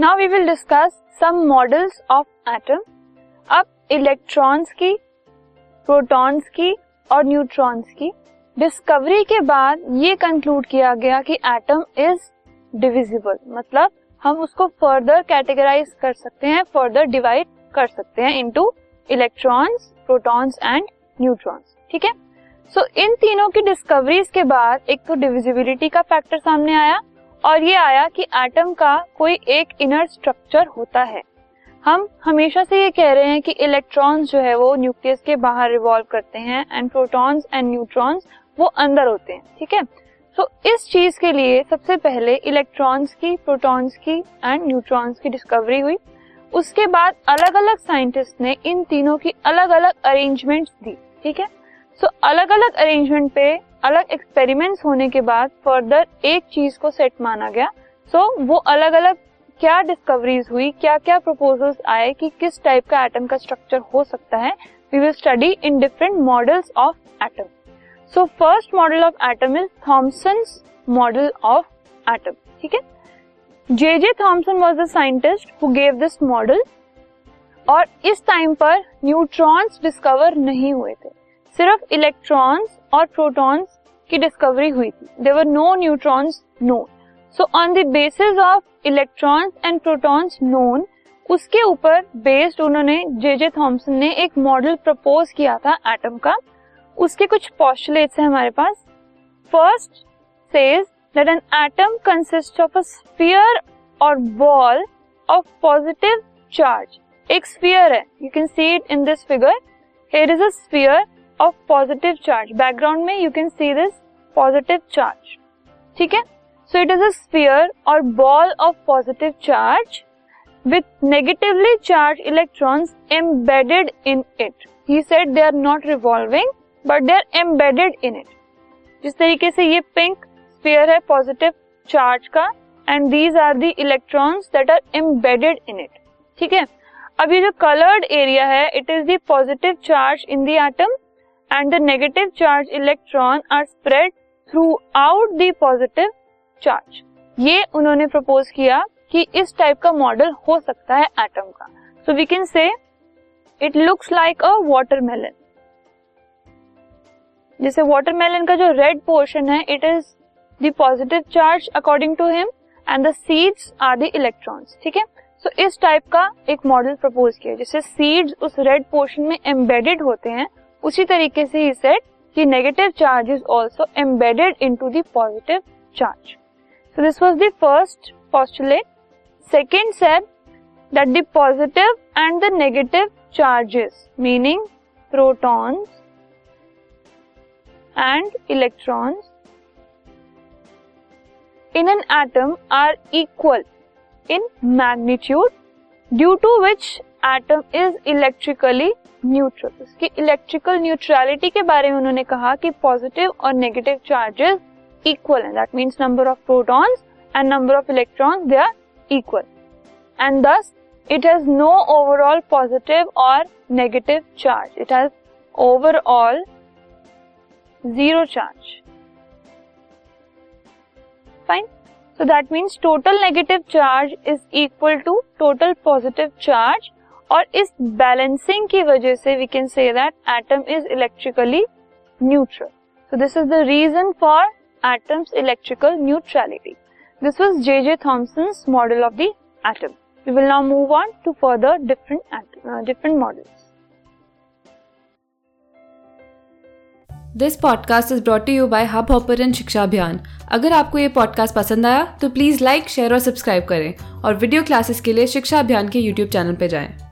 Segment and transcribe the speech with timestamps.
[0.00, 2.82] Now we will discuss some models of atom
[3.48, 4.92] अब electrons की
[5.88, 6.72] protons की
[7.10, 8.10] और न्यूट्रॉन्स की।
[8.56, 12.30] डिस्कवरी के बाद ये कंक्लूड किया गया कि एटम इज़
[12.72, 13.90] डिविजिबल मतलब
[14.22, 18.70] हम उसको फर्दर कैटेगराइज कर सकते हैं फर्दर डिवाइड कर सकते हैं into
[19.08, 20.88] electrons protons and
[21.20, 22.12] neutrons ठीक है?
[22.74, 27.00] सो इन तीनों की डिस्कवरीज के बाद एक तो डिविजिबिलिटी का फैक्टर सामने आया।
[27.44, 31.22] और ये आया कि एटम का कोई एक इनर स्ट्रक्चर होता है।
[31.84, 35.70] हम हमेशा से ये कह रहे हैं कि इलेक्ट्रॉन्स जो है वो न्यूक्लियस के बाहर
[35.70, 38.26] रिवॉल्व करते हैं एंड प्रोटॉन्स एंड न्यूट्रॉन्स
[38.58, 39.82] वो अंदर होते हैं ठीक है?
[39.82, 45.28] सो so, इस चीज़ के लिए सबसे पहले इलेक्ट्रॉन्स की प्रोटॉन्स की एंड न्यूट्रॉन्स की
[45.28, 45.96] डिस्कवरी हुई।
[46.52, 51.46] उसके बाद अलग अलग साइंटिस्ट ने इन तीनों की अलग अलग अरेंजमेंट दी ठीक है?
[52.00, 56.90] सो so, अलग अलग अरेंजमेंट पे अलग एक्सपेरिमेंट्स होने के बाद फर्दर एक चीज़ को
[56.90, 57.68] सेट माना गया।
[58.12, 59.16] सो so, वो अलग अलग
[59.60, 64.04] क्या डिस्कवरीज हुई क्या क्या प्रपोजल्स आए कि किस टाइप का एटम का स्ट्रक्चर हो
[64.04, 64.52] सकता है
[64.92, 67.44] we will study in different models of atom
[68.12, 70.44] so first model of atom is Thomson
[70.88, 71.66] model of
[72.06, 72.80] atom ठीक है?
[73.68, 76.62] J J Thomson was the scientist who gave this model
[77.66, 81.08] और इस time पर neutrons discover नहीं हुए थे।
[81.56, 83.78] सिर्फ़ electrons और प्रोटॉन्स
[84.10, 85.06] की डिस्कवरी हुई थी.
[85.20, 86.86] There no neutrons known
[87.38, 90.86] so on the basis of electrons and protons known
[91.30, 96.34] उसके ऊपर बेस्ड उन्होंने जे जे थॉमसन ने एक मॉडल प्रपोज किया था एटम का.
[96.96, 98.74] उसके कुछ पॉस्टुलेट्स हैं हमारे पास.
[99.52, 99.92] First
[100.54, 103.60] says that an atom consist of a sphere
[104.00, 104.84] और बॉल
[105.28, 106.98] ऑफ़ पॉजिटिव चार्ज
[107.30, 108.04] एक स्फीयर है.
[108.22, 109.54] You can see it in this figure
[110.12, 111.04] here is a sphere
[111.40, 113.92] of positive charge background में you can see this
[114.36, 115.36] positive charge
[115.96, 116.22] ठीक है?
[116.72, 120.02] So it is a sphere और ball of positive charge
[120.64, 126.52] with negatively charged electrons embedded in it he said they are not revolving
[126.84, 128.26] but they are embedded in it
[129.04, 131.52] जिस तरीके से ये pink sphere है positive
[131.88, 132.50] charge का
[132.88, 135.98] and these are the electrons that are embedded in it
[136.38, 136.66] ठीक है?
[137.20, 140.94] अब ये जो कलर्ड एरिया है it is the positive charge in the atom
[141.50, 144.12] and the negative charge electron are spread
[144.96, 146.10] throughout the positive
[146.62, 147.02] charge
[147.38, 151.66] ये उन्होंने propose किया कि इस टाइप का मॉडल हो सकता है एटम का।
[152.06, 152.66] So we can say
[153.60, 155.32] it looks like a watermelon
[157.60, 160.04] जैसे वाटरमेलन का जो रेड पोर्शन है it is
[160.60, 162.50] the positive charge according to him
[162.86, 165.04] and the seeds are the electrons ठीक है?
[165.44, 170.02] सो इस टाइप का एक मॉडल प्रपोज किया जैसे सीड्स उस रेड पोर्शन में एम्बेडेड
[170.02, 170.46] होते हैं
[170.82, 172.02] उसी तरीके से ही सेट
[172.36, 175.60] कि negative charge is also embedded into positive
[175.96, 176.36] charge
[176.96, 178.84] so this was the first postulate
[179.52, 180.26] second said
[180.92, 184.66] that the positive and the negative charges meaning
[185.12, 186.00] protons
[187.96, 189.24] and electrons,
[191.74, 193.62] in an atom are equal
[194.28, 195.52] in magnitude
[196.10, 198.92] due to which atom is electrically
[199.24, 204.58] neutral इसकी electrical neutrality के बारे में उन्होंने कहा कि positive और negative charges
[205.04, 207.02] equal है। That means number of protons
[207.34, 208.72] and number of electrons they are
[209.10, 209.42] equal
[210.18, 210.72] and thus
[211.08, 215.10] it has no overall positive और negative charge it has
[215.54, 216.42] overall
[217.84, 218.72] zero charge
[221.48, 221.66] fine
[222.20, 226.90] so that means total negative charge is equal to total positive charge
[227.30, 231.64] और इस balancing की वजह से we can से that atom is electrically
[232.20, 232.68] neutral
[233.12, 234.46] so this is the reason for
[234.82, 236.74] atoms electrical neutrality
[237.22, 239.32] this was J J Thomson model of the
[239.64, 239.94] atom
[240.26, 243.68] we will now move on to further different different models
[247.36, 250.18] this podcast is brought you by Hubhopper Shiksha Abhiyan
[250.52, 254.62] अगर आपको ये podcast पसंद आया तो please like share और subscribe करें और video
[254.62, 257.09] classes के लिए शिक्षा अभियान के यूट्यूब चैनल पर जाएँ।